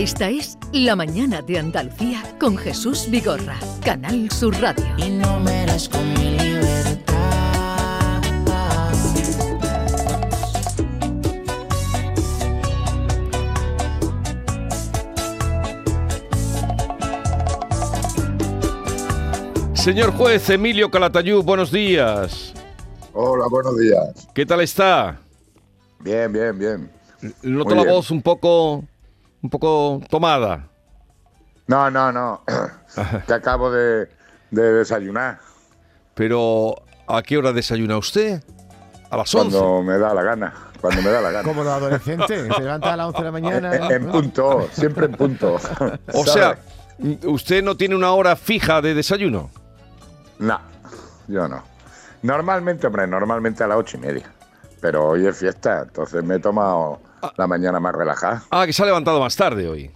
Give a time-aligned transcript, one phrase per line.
[0.00, 4.86] Esta es La Mañana de Andalucía con Jesús Vigorra, Canal Sur Radio.
[4.96, 8.22] y no merezco mi libertad.
[19.74, 22.54] Señor juez Emilio Calatayud, buenos días.
[23.12, 24.28] Hola, buenos días.
[24.34, 25.20] ¿Qué tal está?
[25.98, 26.90] Bien, bien, bien.
[27.42, 27.94] Noto Muy la bien.
[27.96, 28.82] voz un poco,
[29.42, 30.68] un poco tomada.
[31.66, 32.42] No, no, no.
[33.26, 34.08] que acabo de,
[34.50, 35.38] de desayunar
[36.14, 36.74] Pero,
[37.06, 38.42] ¿a qué hora desayuna usted?
[39.10, 39.56] A las 11.
[39.56, 40.54] cuando me da la gana.
[40.80, 41.48] Cuando me da la gana.
[41.48, 43.76] Como los adolescentes, se levantan a las 11 de la mañana.
[43.76, 45.56] En, en punto, siempre en punto.
[46.14, 46.58] O sea,
[47.24, 49.50] ¿usted no tiene una hora fija de desayuno?
[50.38, 50.58] No,
[51.28, 51.62] yo no.
[52.22, 54.32] Normalmente, hombre, normalmente a las ocho y media.
[54.80, 56.98] Pero hoy es fiesta, entonces me he tomado
[57.36, 58.42] la mañana más relajada.
[58.50, 59.90] Ah, que se ha levantado más tarde hoy.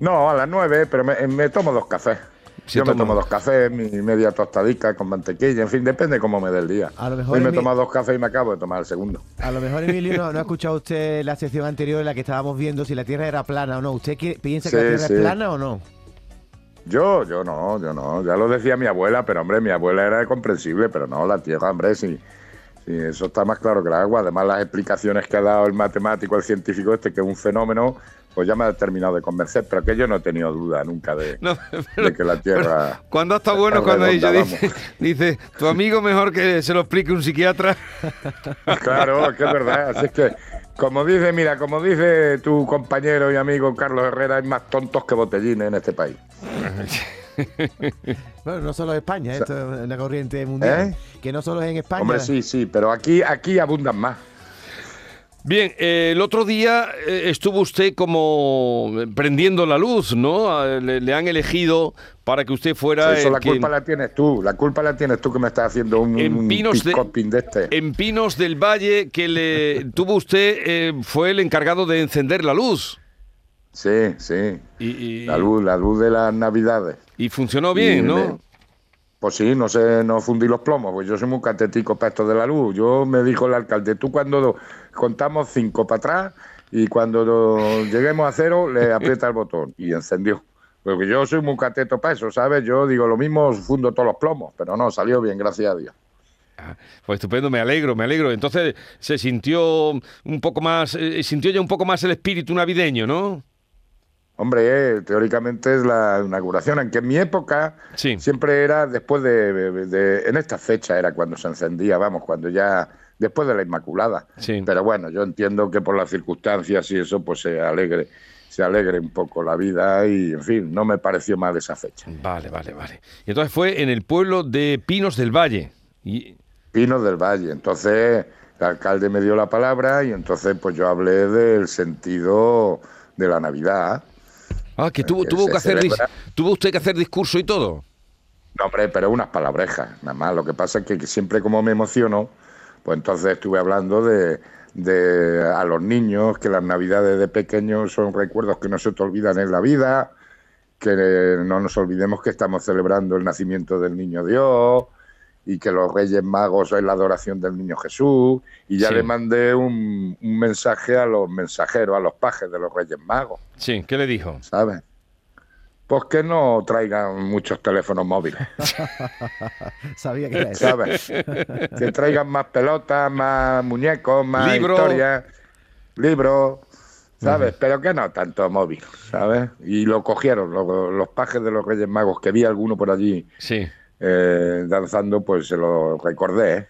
[0.00, 2.18] No, a las nueve, pero me, me tomo dos cafés.
[2.66, 6.38] Se yo me tomo dos cafés, mi media tostadica con mantequilla, en fin, depende cómo
[6.38, 6.92] me dé el día.
[6.98, 8.80] A lo mejor Hoy me he mi- tomado dos cafés y me acabo de tomar
[8.80, 9.22] el segundo.
[9.38, 12.20] A lo mejor, Emilio, no, no ha escuchado usted la sección anterior en la que
[12.20, 13.92] estábamos viendo si la Tierra era plana o no.
[13.92, 15.14] ¿Usted qué- piensa que la Tierra sí.
[15.14, 15.80] es plana o no?
[16.84, 18.22] Yo, yo no, yo no.
[18.22, 21.70] Ya lo decía mi abuela, pero hombre, mi abuela era comprensible, pero no, la tierra,
[21.70, 22.18] hombre, sí.
[22.88, 24.20] Sí, eso está más claro que el agua.
[24.20, 27.96] Además, las explicaciones que ha dado el matemático, el científico este, que es un fenómeno,
[28.34, 31.14] pues ya me ha terminado de convencer, pero que yo no he tenido duda nunca
[31.14, 31.58] de, No,
[31.96, 33.02] de que la tierra...
[33.10, 37.76] Cuando está bueno, cuando dice, dice, tu amigo mejor que se lo explique un psiquiatra.
[38.80, 39.90] Claro, que es verdad.
[39.90, 40.36] Así es que,
[40.76, 45.14] como dice, mira, como dice tu compañero y amigo Carlos Herrera, hay más tontos que
[45.14, 46.16] botellines en este país.
[48.44, 50.88] Bueno, no solo en España, esto es una corriente mundial.
[50.88, 50.96] ¿Eh?
[51.20, 52.00] Que no solo es en España.
[52.00, 54.16] Hombre, sí, sí, pero aquí, aquí abundan más.
[55.44, 60.80] Bien, eh, el otro día eh, estuvo usted como prendiendo la luz, ¿no?
[60.80, 61.94] Le, le han elegido
[62.28, 65.32] para que usted fuera Eso la culpa la tienes tú, la culpa la tienes tú
[65.32, 67.74] que me estás haciendo un, En un de este.
[67.74, 72.52] en Pinos del Valle que le tuvo usted eh, fue el encargado de encender la
[72.52, 72.98] luz
[73.78, 74.58] Sí, sí.
[74.80, 76.96] y, y- La luz, la luz de las navidades.
[77.16, 78.40] y funcionó bien, Y ¿no?
[79.20, 82.26] Pues sí, no sé, no fundí los plomos, pues yo soy muy catético para esto
[82.26, 82.74] de la luz.
[82.74, 84.56] Yo me dijo el alcalde, tú cuando
[84.92, 86.34] contamos cinco para atrás
[86.72, 90.42] y cuando lleguemos a cero le aprieta el botón y encendió.
[90.82, 92.64] Porque yo soy muy cateto para eso, ¿sabes?
[92.64, 95.94] Yo digo lo mismo, fundo todos los plomos, pero no, salió bien, gracias a Dios.
[97.06, 98.32] Pues estupendo, me alegro, me alegro.
[98.32, 103.06] Entonces se sintió un poco más, eh, sintió ya un poco más el espíritu navideño,
[103.06, 103.44] ¿no?
[104.40, 104.62] Hombre,
[104.98, 108.16] eh, teóricamente es la inauguración, aunque en mi época Sí.
[108.20, 112.48] siempre era después de, de- de- En esta fecha era cuando se encendía, vamos, cuando
[112.48, 112.88] ya.
[113.18, 114.28] Después de la Inmaculada.
[114.36, 114.62] Sí.
[114.64, 118.06] Pero bueno, yo entiendo que por las circunstancias y eso, pues se alegre,
[118.48, 122.06] se alegre un poco la vida y, en fin, no me pareció mal esa fecha.
[122.22, 123.00] Vale, vale, vale.
[123.26, 125.72] Y entonces fue en el pueblo de Pinos del Valle.
[126.04, 126.36] Y,
[126.70, 127.50] Pinos del Valle.
[127.50, 128.24] Entonces,
[128.60, 132.80] el alcalde me dio la palabra y entonces, pues yo hablé del sentido
[133.16, 134.04] de la Navidad.
[134.86, 135.80] Ah, que tuvo, Que tuvo que hacer,
[136.34, 137.84] tuvo usted que hacer discurso y todo.
[138.58, 140.34] No, hombre, pero unas palabrejas, nada más.
[140.34, 142.30] Lo que pasa es que siempre como me emociono,
[142.82, 144.40] pues entonces estuve hablando de,
[144.74, 149.02] de a los niños, que las navidades de pequeños son recuerdos que no se te
[149.02, 150.12] olvidan en la vida,
[150.78, 154.84] que no nos olvidemos que estamos celebrando el nacimiento del niño Dios
[155.50, 158.42] y que los Reyes Magos es la adoración del niño Jesús.
[158.68, 158.94] Y ya Sí.
[158.96, 163.40] le mandé un, un mensaje a los mensajeros, a los pajes de los Reyes Magos,
[163.56, 164.36] Sí, ¿qué le dijo?
[164.42, 164.82] ¿sabes?
[165.86, 168.38] Pues que no traigan muchos teléfonos móviles.
[169.96, 170.68] Sabía que era eso.
[170.68, 171.06] ¿sabes?
[171.78, 174.74] que traigan más pelotas, más muñecos, más Libro.
[174.74, 175.24] historias,
[175.96, 176.58] libros,
[177.18, 177.54] ¿sabes?
[177.58, 179.48] Pero que no tanto móvil, ¿sabes?
[179.64, 183.26] Y lo cogieron, lo- los pajes de los Reyes Magos, que vi alguno por allí
[183.38, 183.66] Sí.
[184.00, 186.56] Eh, danzando, pues se lo recordé.
[186.58, 186.66] ¿eh?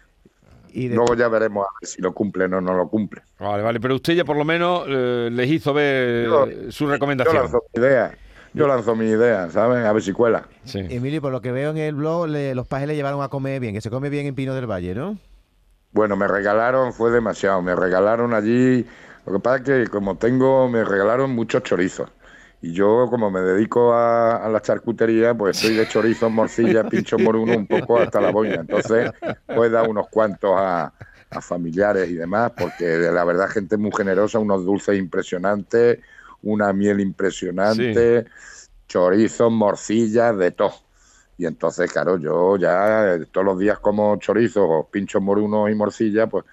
[0.71, 3.23] Y de- Luego ya veremos a ver si lo cumplen o no lo cumplen.
[3.39, 6.91] Vale, vale, pero usted ya por lo menos eh, les hizo ver Yo- su Yo
[6.91, 7.35] recomendación.
[7.37, 8.15] lanzo mi idea,
[8.53, 9.83] yo lanzo mi idea, ¿sabes?
[9.85, 10.47] A ver si cuela.
[10.65, 10.79] Sí.
[10.89, 13.59] Emilio, por lo que veo en el blog, le- los pajes le llevaron a comer
[13.59, 15.17] bien, que se come bien en Pino del Valle, ¿no?
[15.91, 18.85] Bueno, me regalaron, fue demasiado, me regalaron allí,
[19.25, 22.09] lo que pasa es que como tengo, me regalaron muchos chorizos.
[22.61, 27.17] Y yo, como me dedico a, a la charcutería, pues soy de chorizos, morcillas, pincho
[27.17, 28.55] moruno, un poco hasta la boina.
[28.55, 29.11] Entonces,
[29.45, 30.93] pues dar unos cuantos a,
[31.29, 35.99] a familiares y demás, porque la verdad, gente muy generosa, unos dulces impresionantes,
[36.41, 38.25] una miel impresionante,
[38.87, 40.73] chorizos, morcillas, de todo.
[41.37, 45.75] Y entonces, claro, yo ya eh, todos los días como chorizos, o pinchos morunos y
[45.75, 46.43] morcilla, pues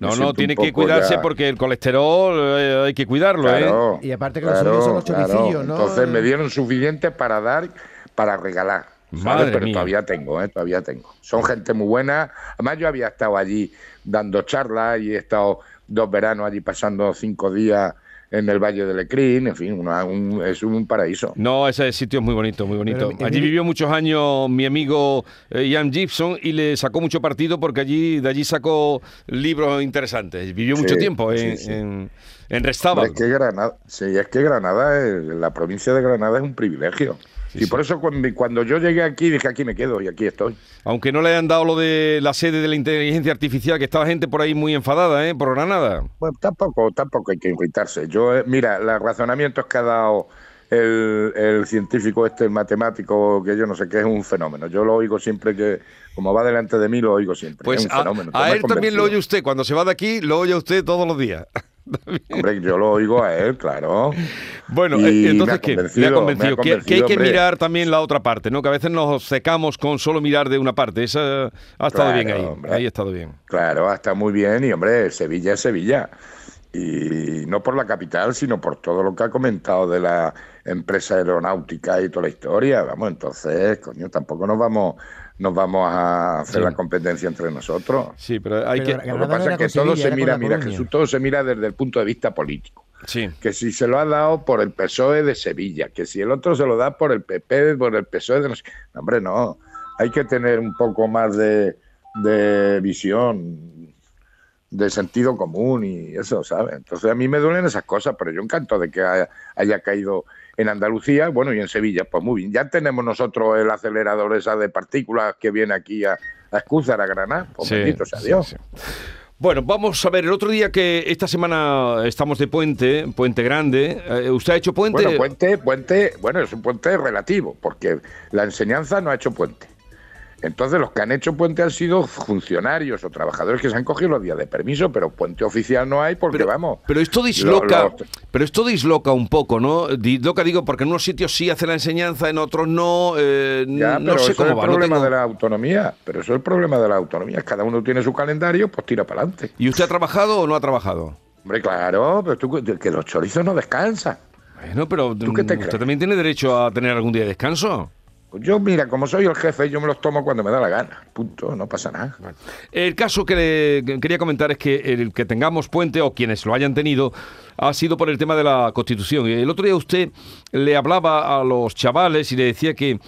[0.00, 3.60] No, no, tiene que cuidarse ya- porque el colesterol eh, hay que cuidarlo, ¿eh?
[3.60, 5.74] Claro, Y aparte que los suyos son los choricillos, ¿no?
[5.76, 7.68] Entonces me dieron suficiente para dar,
[8.14, 8.86] para regalar.
[9.10, 9.24] ¿sabes?
[9.24, 9.72] Madre Pero mía.
[9.74, 10.48] todavía tengo, ¿eh?
[10.48, 11.12] todavía tengo.
[11.20, 12.30] Son gente muy buena.
[12.54, 13.72] Además yo había estado allí
[14.04, 17.92] dando charlas y he estado dos veranos allí pasando cinco días
[18.30, 19.48] en el Valle de Lecrín.
[19.48, 21.32] En fin, una- un- es un paraíso.
[21.36, 23.10] No, ese sitio es muy bonito, muy bonito.
[23.16, 27.58] Pero, allí vivió muchos años mi amigo eh, Ian Gibson y le sacó mucho partido
[27.58, 30.54] porque allí de allí sacó libros interesantes.
[30.54, 31.72] Vivió mucho Sí, tiempo en, sí, sí.
[31.72, 32.10] en,
[32.48, 33.06] en Restábal.
[33.06, 37.16] Es que Granada, sí, es que Granada, es- la provincia de Granada es un privilegio.
[37.54, 40.56] Y por eso cuando, cuando yo llegué aquí dije aquí me quedo y aquí estoy.
[40.84, 44.00] Aunque no le hayan dado lo de la sede de la inteligencia artificial, que está
[44.00, 45.34] la gente por ahí muy enfadada, ¿eh?
[45.34, 46.04] Por Granada.
[46.18, 48.08] Bueno, tampoco, tampoco hay que irritarse.
[48.08, 50.28] Yo, eh, mira, los razonamientos que ha dado
[50.70, 54.68] el, el científico este, el matemático, que yo no sé qué, es un fenómeno.
[54.68, 55.80] Yo lo oigo siempre que,
[56.14, 57.64] como va delante de mí, lo oigo siempre.
[57.64, 58.30] Pues es un a, fenómeno.
[58.32, 59.42] a él también lo oye usted.
[59.42, 61.46] Cuando se va de aquí, lo oye usted todos los días.
[62.30, 64.12] Hombre, yo lo oigo a él, claro.
[64.68, 65.74] Bueno, Y eh, me entonces, ha ¿qué?
[65.74, 66.56] convencido, Le ha convencido.
[66.56, 67.28] me ha Que- que, hay que hombre.
[67.30, 68.62] mirar también la otra parte, ¿no?
[68.62, 71.02] Que a veces nos secamos con solo mirar de una parte.
[71.02, 71.46] Esa
[71.78, 72.44] ha estado Claro, bien ahí.
[72.44, 72.72] hombre.
[72.74, 73.32] Ahí ha estado bien.
[73.46, 76.10] Claro, está muy bien y, hombre, Sevilla es Sevilla.
[76.72, 80.32] Y no por la capital, sino por todo lo que ha comentado de la
[80.64, 82.82] empresa aeronáutica y toda la historia.
[82.82, 84.94] Vamos, entonces, coño, tampoco nos vamos
[85.40, 86.64] nos vamos a hacer Sí.
[86.64, 88.08] la competencia entre nosotros.
[88.16, 88.92] Sí, pero hay Pero que...
[89.06, 90.60] Granada Lo que pasa es que todo se mira, mira.
[90.60, 92.84] Jesús, todo se mira desde el punto de vista político.
[93.06, 93.30] Sí.
[93.40, 96.54] Que si se lo ha dado por el PSOE de Sevilla, que si el otro
[96.54, 98.64] se lo da por el PP, por el PSOE de no sé.
[98.94, 99.58] No, Hombre, no.
[99.98, 101.76] Hay que tener un poco más de,
[102.22, 103.94] de visión,
[104.70, 106.76] de sentido común y eso, ¿sabes?
[106.76, 110.24] Entonces a mí me duelen esas cosas, pero yo encanto de que haya, haya caído
[110.56, 112.52] en Andalucía, bueno, y en Sevilla, pues muy bien.
[112.52, 116.18] Ya tenemos nosotros el acelerador esa de partículas que viene aquí a,
[116.52, 117.48] a Escúzar, a Granada.
[117.54, 118.48] Pues Sí, bendito sea Dios.
[118.48, 118.56] sí.
[119.40, 123.98] Bueno, vamos a ver, el otro día que esta semana estamos de puente, puente grande,
[124.06, 125.02] eh, ¿usted ha hecho puente?
[125.02, 128.00] Bueno, puente, puente, bueno, es un puente relativo, porque
[128.32, 129.66] la enseñanza no ha hecho puente.
[130.42, 134.10] Entonces, los que han hecho puente han sido funcionarios o trabajadores que se han cogido
[134.10, 136.78] los días de permiso, pero puente oficial no hay porque, pero, vamos.
[136.86, 137.96] pero esto disloca, lo- lo-
[138.30, 139.88] pero esto disloca un poco, ¿no?
[139.88, 143.14] Disloca, digo, porque en unos sitios sí hace la enseñanza, en otros no.
[143.18, 144.66] eh, ya, no pero sé eso cómo es el va.
[144.66, 145.94] no problema tengo- de la autonomía.
[146.04, 147.42] Pero eso es el problema de la autonomía.
[147.42, 149.50] Cada uno tiene su calendario, pues tira para adelante.
[149.58, 151.16] ¿Y usted ha trabajado o no ha trabajado?
[151.44, 154.18] Hombre, claro, pero tú, que los chorizos no descansan.
[154.60, 155.78] Bueno, pero ¿Tú qué te usted crees?
[155.78, 157.90] también tiene derecho a tener algún día de descanso.
[158.30, 160.68] Pues yo, mira, como soy el jefe, yo me los tomo cuando me da la
[160.68, 161.02] gana.
[161.12, 162.16] Punto, no pasa nada.
[162.70, 166.46] El caso que le que quería comentar es que el que tengamos puente o quienes
[166.46, 167.12] lo hayan tenido
[167.56, 169.26] ha sido por el tema de la Constitución.
[169.28, 170.10] Y El otro día usted
[170.52, 173.00] le hablaba a los chavales y le decía que,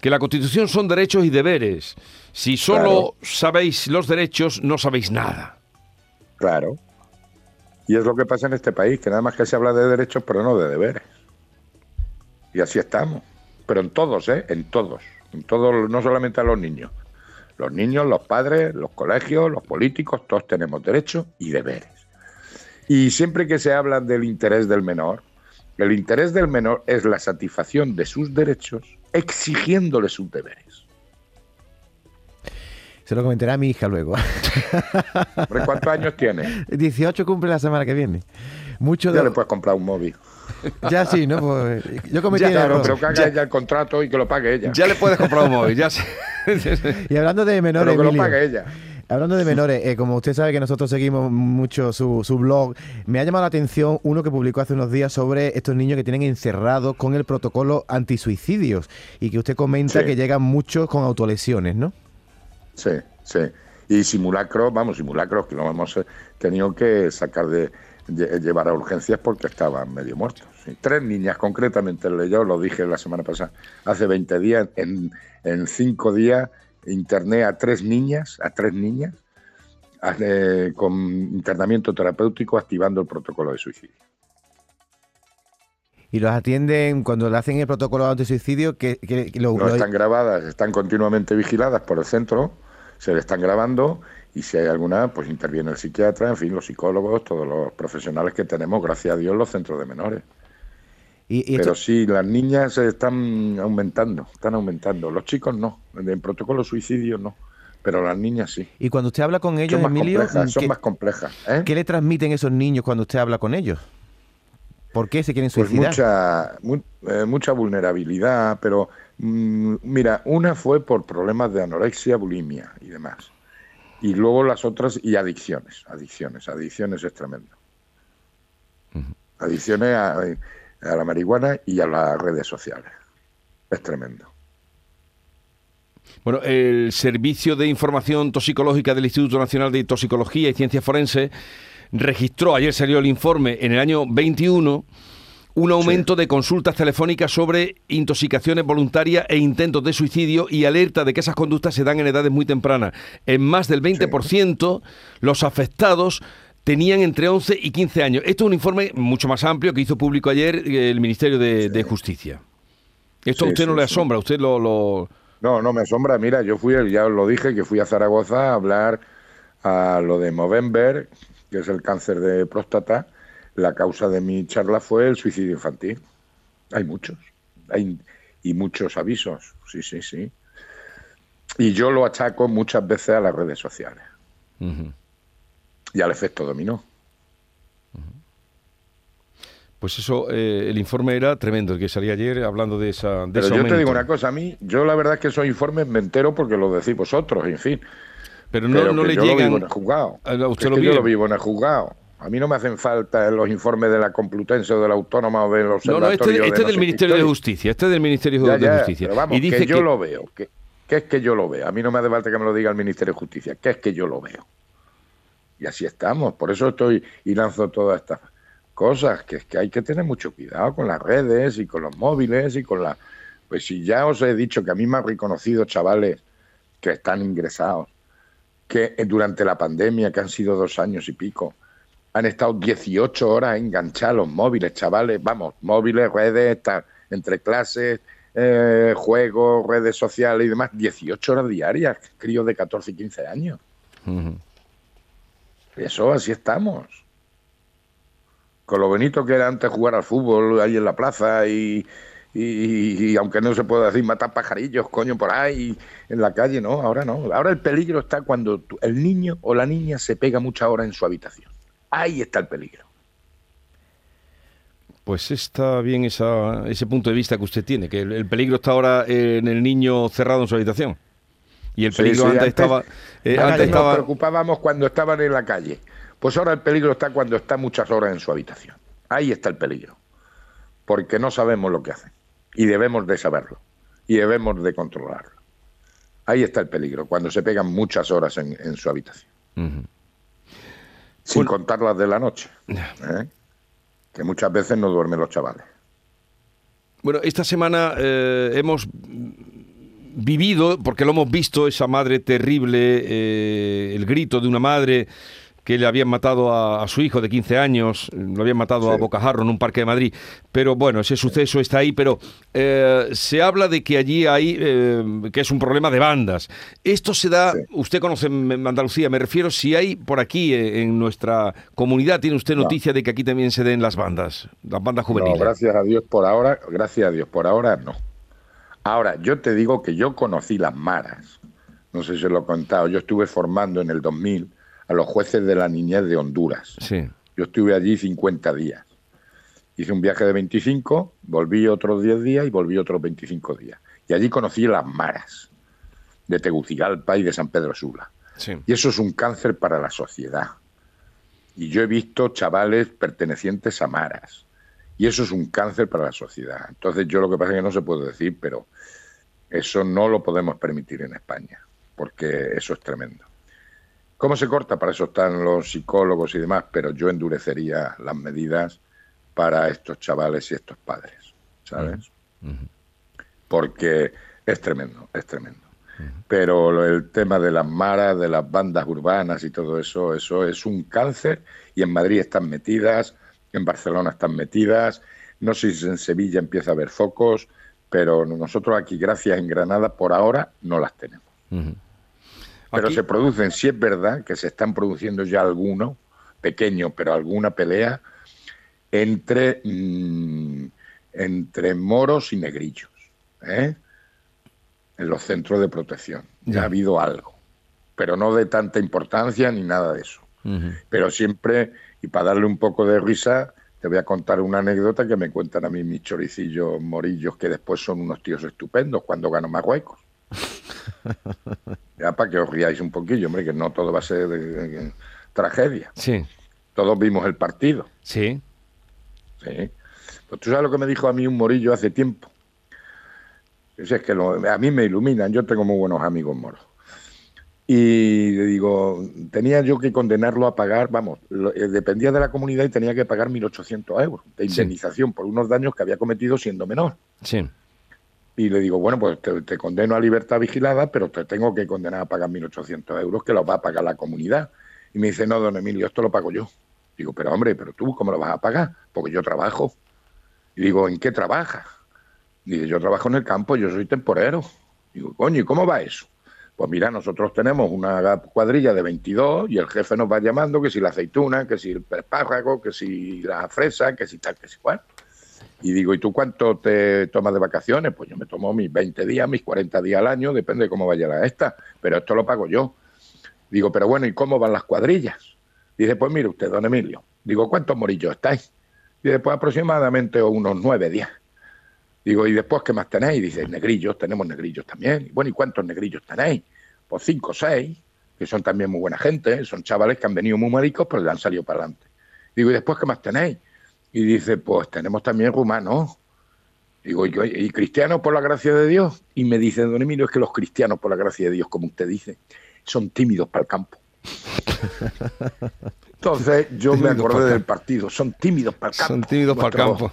[0.00, 1.94] que la Constitución son derechos y deberes.
[2.32, 3.14] Si solo Claro.
[3.22, 5.56] sabéis los derechos, no sabéis nada.
[6.36, 6.74] Claro.
[7.86, 9.86] Y es lo que pasa en este país, que nada más que se habla de
[9.86, 11.02] derechos, pero no de deberes.
[12.52, 13.22] Y así estamos.
[13.66, 14.44] Pero en todos, ¿eh?
[14.48, 15.02] En todos.
[15.32, 16.90] En todos, no solamente a los niños.
[17.56, 21.88] Los niños, los padres, los colegios, los políticos, todos tenemos derechos y deberes.
[22.88, 25.22] Y siempre que se habla del interés del menor,
[25.78, 28.82] el interés del menor es la satisfacción de sus derechos
[29.12, 30.84] exigiéndole sus deberes.
[33.04, 34.14] Se lo comentará a mi hija luego.
[35.64, 36.64] ¿Cuántos años tiene?
[36.68, 38.20] 18 cumple la semana que viene.
[38.78, 39.18] Mucho de...
[39.18, 40.16] Ya le puedes comprar un móvil.
[40.90, 41.40] Ya sí, ¿no?
[41.40, 44.54] Pues, yo cometí el Claro, pero que haga ella el contrato y que lo pague
[44.54, 44.72] ella.
[44.72, 46.02] Ya le puedes comprar un móvil, ya sé.
[47.08, 48.64] Y hablando de menores, pero que lo pague ella.
[49.08, 52.74] Hablando de menores, eh, como usted sabe que nosotros seguimos mucho su, su blog,
[53.04, 56.04] me ha llamado la atención uno que publicó hace unos días sobre estos niños que
[56.04, 58.88] tienen encerrados con el protocolo antisuicidios
[59.20, 60.06] y que usted comenta Sí.
[60.06, 61.92] que llegan muchos con autolesiones, ¿no?
[62.74, 62.90] Sí,
[63.22, 63.40] sí.
[63.90, 65.98] Y simulacros, vamos, simulacros que lo hemos
[66.38, 67.70] tenido que sacar de
[68.08, 70.46] llevar a urgencias porque estaban medio muertos.
[70.64, 70.76] sí.
[70.80, 73.52] Tres niñas, concretamente, yo lo dije la semana pasada,
[73.84, 75.10] hace 20 días, en,
[75.44, 76.50] en cinco días
[76.86, 79.14] interné a tres niñas, a tres niñas,
[80.20, 83.96] eh, con internamiento terapéutico activando el protocolo de suicidio.
[86.10, 89.74] Y los atienden cuando le hacen el protocolo antisuicidio, que, que- que lo, No lo-
[89.74, 92.52] están grabadas, están continuamente vigiladas por el centro,
[92.98, 94.00] se le están grabando
[94.34, 98.34] y si hay alguna, pues interviene el psiquiatra, en fin, los psicólogos, todos los profesionales
[98.34, 100.22] que tenemos, gracias a Dios, los centros de menores.
[101.26, 105.10] y- y esto- Pero sí, las niñas están aumentando, están aumentando.
[105.10, 107.34] Los chicos no, en protocolo suicidio no,
[107.82, 108.68] pero las niñas sí.
[108.78, 111.32] y cuando usted habla con ellos, Son más Emilio, complejas, son ¿qué, más complejas.
[111.48, 111.62] ¿eh?
[111.64, 113.78] qué le transmiten esos niños cuando usted habla con ellos?
[114.92, 115.88] ¿Por qué se quieren Pues suicidar?
[115.90, 122.72] mucha, mu- eh, mucha vulnerabilidad, pero mm, mira, una fue por problemas de anorexia, bulimia
[122.80, 123.33] y demás.
[124.04, 127.56] Y luego las otras, y adicciones, adicciones, adicciones es tremendo.
[129.38, 132.84] Adicciones a, a la marihuana y a las redes sociales.
[133.70, 134.30] Es tremendo.
[136.22, 141.30] Bueno, el Servicio de Información Toxicológica del Instituto Nacional de Toxicología y Ciencias Forenses
[141.90, 144.84] registró, ayer salió el informe, en el año 21,
[145.56, 151.14] un aumento de consultas telefónicas sobre intoxicaciones voluntarias e intentos de suicidio y alerta de
[151.14, 152.92] que esas conductas se dan en edades muy tempranas.
[153.24, 154.82] En más del 20%,
[155.20, 156.22] los afectados
[156.64, 158.22] tenían entre 11 y 15 años.
[158.26, 161.82] Esto es un informe mucho más amplio que hizo público ayer el Ministerio de, de
[161.84, 162.40] Justicia.
[163.24, 164.58] Esto a usted no le asombra, usted lo...
[164.58, 165.08] lo-
[165.40, 166.18] No, no me asombra.
[166.18, 169.00] Mira, yo fui, ya os lo dije, que fui a Zaragoza a hablar
[169.62, 171.08] a lo de Movember,
[171.50, 173.06] que es el cáncer de próstata.
[173.54, 176.00] La causa de mi charla fue el suicidio infantil.
[176.72, 177.16] Hay muchos.
[177.68, 177.98] Hay,
[178.42, 179.54] y muchos avisos.
[179.66, 180.30] Sí, sí, sí.
[181.58, 184.02] Y yo lo achaco muchas veces a las redes sociales
[185.92, 186.82] y al efecto dominó.
[189.78, 193.26] Pues eso, eh, el informe era tremendo, el que salía ayer hablando de esa...
[193.26, 195.44] De Pero yo te digo una cosa, a mí, yo la verdad es que esos
[195.44, 197.80] informes me entero porque lo decís vosotros, en fin.
[198.50, 199.48] Pero no, Pero no le yo lo llegan...
[199.48, 200.20] vivo en el juzgado.
[200.38, 201.94] No, usted Es lo que yo lo vivo en el juzgado.
[202.24, 205.44] A mí no me hacen falta los informes de la Complutense o de la Autónoma
[205.44, 207.22] o del No, Observatorio no, este, de este no es del Ministerio de.
[207.22, 209.08] Justicia, este es del Ministerio Ya, de ya, Justicia.
[209.08, 210.24] pero vamos, y dice que yo lo veo.
[210.34, 210.48] Que,
[210.88, 211.68] que es que yo lo veo.
[211.68, 213.56] A mí no me hace falta que me lo diga el Ministerio de Justicia.
[213.56, 214.46] Que es que yo lo veo.
[215.58, 216.32] Y así estamos.
[216.34, 218.20] Por eso estoy y lanzo todas estas
[218.72, 219.22] cosas.
[219.24, 222.56] Que es que hay que tener mucho cuidado con las redes y con los móviles
[222.56, 222.96] y con la...
[223.48, 226.22] Pues si ya os he dicho que a mí me han reconocido chavales
[226.80, 227.88] que están ingresados,
[228.66, 231.54] que durante la pandemia, que han sido dos años y pico,
[232.14, 236.58] han estado 18 horas enganchados los móviles, chavales, vamos, móviles, redes,
[237.10, 238.00] entre clases,
[238.34, 243.58] eh, juegos, redes sociales y demás, 18 horas diarias, críos de 14 y 15 años.
[244.06, 244.36] Ujú.
[245.76, 246.86] Eso, así estamos.
[248.64, 251.84] Con lo bonito que era antes jugar al fútbol ahí en la plaza y,
[252.32, 255.76] y- y aunque no se puede decir matar pajarillos, coño, por ahí
[256.08, 257.32] en la calle, no, ahora no.
[257.32, 260.92] Ahora el peligro está cuando el niño o la niña se pega mucha hora en
[260.92, 261.53] su habitación.
[261.96, 262.84] Ahí está el peligro.
[265.04, 268.56] Pues está bien esa, ese punto de vista que usted tiene, que el, el peligro
[268.56, 270.96] está ahora en el niño cerrado en su habitación.
[271.76, 272.80] Y el peligro sí, antes, antes- estaba...
[273.24, 275.78] eh, Antes nos estaba preocupábamos cuando estaban en la calle.
[276.18, 278.76] Pues ahora el peligro está cuando está muchas horas en su habitación.
[279.10, 279.96] Ahí está el peligro.
[280.86, 282.12] Porque no sabemos lo que hacen.
[282.54, 283.58] Y debemos de saberlo.
[284.06, 285.30] Y debemos de controlarlo.
[286.26, 289.30] Ahí está el peligro, cuando se pegan muchas horas en, en su habitación.
[291.24, 291.50] Sin Bueno.
[291.50, 292.48] contar las de la noche.
[292.68, 293.26] ¿eh?
[294.12, 295.64] Que muchas veces no duermen los chavales.
[297.02, 298.86] Bueno, esta semana eh, hemos
[300.16, 305.08] vivido, porque lo hemos visto, esa madre terrible, eh, el grito de una madre
[305.64, 308.96] que le habían matado a, a su hijo de 15 años, lo habían matado a.
[308.96, 310.14] Bocajarro en un parque de Madrid.
[310.52, 312.18] Pero bueno, ese suceso está ahí, pero
[312.52, 315.02] eh, se habla de que allí hay, eh,
[315.32, 316.48] que es un problema de bandas.
[316.84, 317.58] Esto se da, Sí.
[317.72, 322.54] usted conoce Andalucía, me refiero, si hay por aquí eh, en nuestra comunidad, ¿tiene usted
[322.56, 322.62] No.
[322.62, 325.40] noticia de que aquí también se den las bandas, las bandas No, juveniles?
[325.40, 327.94] gracias a Dios por ahora, gracias a Dios por ahora no.
[328.84, 331.40] Ahora, yo te digo que yo conocí las maras.
[331.92, 332.86] No sé si lo he contado.
[332.88, 334.50] Yo estuve formando en el 2000
[334.88, 336.76] a los jueces de la niñez de Honduras.
[336.80, 337.08] Sí.
[337.36, 338.84] Yo estuve allí 50 días.
[339.76, 343.80] Hice un viaje de 25, volví otros 10 días y volví otros 25 días.
[344.06, 345.50] Y allí conocí las maras
[346.28, 348.10] de Tegucigalpa y de San Pedro Sula.
[348.36, 348.52] Sí.
[348.66, 350.50] Y eso es un cáncer para la sociedad.
[351.56, 354.44] Y yo he visto chavales pertenecientes a maras.
[354.96, 356.66] Y eso es un cáncer para la sociedad.
[356.68, 358.66] Entonces yo lo que pasa es que no se puede decir, pero
[359.50, 361.58] eso no lo podemos permitir en España,
[361.96, 363.24] porque eso es tremendo.
[364.16, 364.78] ¿Cómo se corta?
[364.78, 368.80] Para eso están los psicólogos y demás, pero yo endurecería las medidas
[369.34, 372.10] para estos chavales y estos padres, ¿sabes?
[373.48, 374.12] Porque
[374.46, 375.60] es tremendo, es tremendo.
[376.26, 380.66] Pero el tema de las maras, de las bandas urbanas y todo eso, eso es
[380.66, 381.42] un cáncer
[381.74, 383.14] y en Madrid están metidas,
[383.52, 385.02] en Barcelona están metidas,
[385.40, 387.48] no sé si en Sevilla empieza a haber focos,
[387.90, 391.26] pero nosotros aquí, gracias en Granada, por ahora no las tenemos.
[392.74, 395.96] Pero Aquí- se producen, sí es verdad que se están produciendo ya algunos,
[396.40, 398.00] pequeños, pero alguna pelea
[398.90, 400.66] entre, mm,
[401.14, 402.90] entre moros y negrillos,
[403.42, 403.74] ¿eh?
[404.96, 406.22] en los centros de protección.
[406.42, 406.62] Ya Ya.
[406.62, 407.34] ha habido algo,
[407.96, 410.20] pero no de tanta importancia ni nada de eso.
[410.90, 415.06] Pero siempre, y para darle un poco de risa, te voy a contar una anécdota
[415.08, 419.30] que me cuentan a mí mis choricillos morillos, que después son unos tíos estupendos cuando
[419.30, 420.03] ganó Marruecos.
[421.98, 424.92] Ya para que os riáis un poquillo, hombre, que no todo va a ser eh,
[425.32, 425.92] tragedia.
[425.94, 426.24] Sí,
[426.74, 427.86] Todos vimos el partido.
[428.02, 428.40] sí.
[429.44, 429.70] Sí.
[430.28, 432.30] Pues tú sabes lo que me dijo a mí un morillo hace tiempo.
[433.76, 436.60] Es que lo- a mí me iluminan, yo tengo muy buenos amigos moros.
[437.66, 442.30] Y le digo, tenía yo que condenarlo a pagar, vamos, lo- eh, dependía de la
[442.30, 444.50] comunidad y tenía que pagar 1.800 euros de Sí.
[444.52, 446.96] indemnización por unos daños que había cometido siendo menor.
[447.22, 447.46] Sí.
[448.36, 452.00] Y le digo, bueno, pues te, condeno a libertad vigilada, pero te tengo que condenar
[452.00, 454.50] a pagar 1.800 euros que los va a pagar la comunidad.
[454.92, 456.48] Y me dice, no, don Emilio, esto lo pago yo.
[456.96, 458.72] Digo, pero hombre, pero tú, ¿cómo lo vas a pagar?
[458.92, 459.72] Porque yo trabajo.
[460.56, 461.66] Y digo, ¿en qué trabajas?
[462.44, 464.42] Dice, yo trabajo en el campo, yo soy temporero.
[464.92, 466.06] Digo, coño, ¿y cómo va eso?
[466.56, 470.70] Pues mira, nosotros tenemos una cuadrilla de 22 y el jefe nos va llamando que
[470.70, 474.46] si la aceituna, que si el espárrago, que si la fresa, que si tal, que
[474.46, 474.80] si cual.
[475.62, 477.94] Y digo, ¿y tú cuánto te tomas de vacaciones?
[477.94, 480.86] Pues yo me tomo mis 20 días, mis 40 días al año, depende de cómo
[480.86, 482.74] vaya la esta, pero esto lo pago yo.
[483.50, 485.36] Digo, pero bueno, ¿y cómo van las cuadrillas?
[485.76, 487.02] Dice, pues mire usted, don Emilio.
[487.24, 488.52] Digo, ¿cuántos morillos estáis?
[489.02, 491.08] Dice, pues aproximadamente unos 9, 10.
[492.04, 493.22] Digo, ¿y después qué más tenéis?
[493.22, 495.06] Dice, negrillos, tenemos negrillos también.
[495.06, 496.42] Y bueno, ¿y cuántos negrillos tenéis?
[496.86, 497.78] Pues 5 o 6,
[498.18, 501.10] que son también muy buena gente, son chavales que han venido muy maricos, pero le
[501.10, 501.86] han salido para adelante.
[502.36, 503.38] Digo, ¿y después qué más tenéis?
[503.94, 505.96] Y dice, pues tenemos también rumanos.
[506.82, 509.04] Digo, ¿y, y cristianos por la gracia de Dios?
[509.14, 511.68] Y me dice, don Emilio, es que los cristianos por la gracia de Dios, como
[511.68, 512.18] usted dice,
[512.64, 513.78] son tímidos para el campo.
[516.12, 518.94] Entonces yo me Tímidos acordé el del partido, son tímidos para el campo.
[518.94, 519.92] Son tímidos para el campo.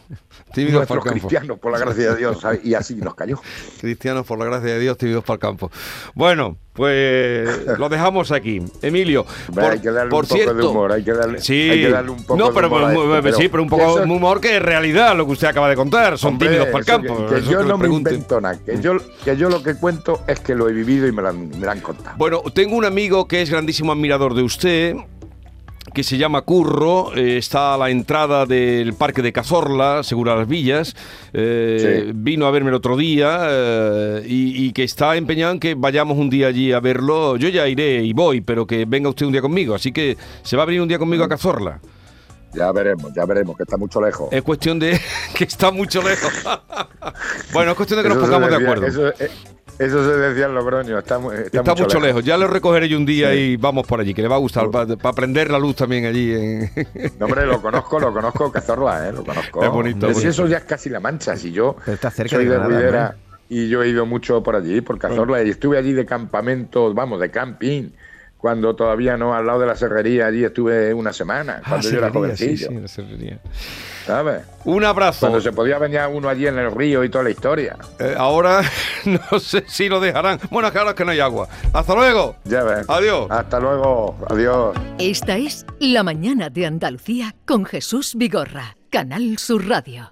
[0.54, 1.20] Tímidos para el campo.
[1.28, 3.40] cristianos, por la gracia de Dios, y así nos cayó.
[3.82, 5.72] Cristianos, por la gracia de Dios, tímidos para el campo.
[6.14, 8.62] Bueno, pues lo dejamos aquí.
[8.82, 11.70] Emilio, por, hay que darle por un poco cierto, de humor, hay que darle, Sí,
[11.70, 13.70] hay que darle un poco no, de pero, humor mu- esto, pero sí, pero un
[13.70, 16.18] poco de humor que es realidad lo que usted acaba de contar.
[16.18, 17.26] Son Hombre, tímidos para el campo.
[17.28, 20.56] Que, yo no me invento nada, que yo, que yo lo que cuento es que
[20.56, 22.16] lo he vivido y me lo han, me lo han contado.
[22.18, 24.96] Bueno, tengo un amigo que es grandísimo admirador de usted,
[25.94, 30.48] que se llama Curro, eh, está a la entrada del Parque de Cazorla, Segura las
[30.48, 30.96] Villas,
[31.34, 32.12] eh, Sí.
[32.16, 36.18] vino a verme el otro día eh, y, y que está empeñado en que vayamos
[36.18, 37.36] un día allí a verlo.
[37.38, 40.56] Yo ya iré y voy, pero que venga usted un día conmigo, así que se
[40.58, 41.80] va a venir un día conmigo a Cazorla.
[42.54, 44.28] Ya veremos, ya veremos, que está mucho lejos.
[44.32, 45.00] Es cuestión de
[45.36, 46.32] que está mucho lejos.
[47.54, 48.88] bueno, es cuestión de que nos Eso pongamos de acuerdo.
[48.88, 49.08] Eso,
[49.80, 52.24] eso se decía en Logroño, está, está, Está mucho, lejos.
[52.24, 54.70] Ya lo recogeré yo un día y vamos por allí, que le va a gustar,
[54.70, 56.34] para prender la luz también allí.
[56.34, 56.72] En...
[57.20, 59.12] No, hombre, lo conozco, lo conozco, Cazorla, ¿eh?
[59.12, 59.64] Lo conozco.
[59.64, 62.36] Es bonito, Pero si eso ya es casi La Mancha, si yo Pero está cerca
[62.36, 63.16] soy de de, Ruidera
[63.50, 67.20] y yo he ido mucho por allí, por Cazorla, y estuve allí de campamento, vamos,
[67.20, 67.90] de camping,
[68.42, 72.08] cuando todavía no, al lado de la serrería, allí estuve una semana, cuando yo era
[72.08, 73.40] Ah, serrería, sí, jovencillo, sí, la serrería.
[74.06, 74.42] ¿sabes?
[74.66, 75.20] Un abrazo.
[75.22, 77.78] Cuando se podía bañar uno allí en el río y toda la historia.
[78.00, 78.62] Eh, ahora
[79.06, 80.40] no sé si lo dejarán.
[80.50, 81.48] Bueno, claro que no hay agua.
[81.72, 82.36] Hasta luego.
[82.46, 82.86] Ya ves.
[82.90, 83.28] Adiós.
[83.30, 84.18] Hasta luego.
[84.28, 84.76] Adiós.
[84.98, 90.12] Esta es La mañana de Andalucía con Jesús Vigorra, Canal Sur Radio.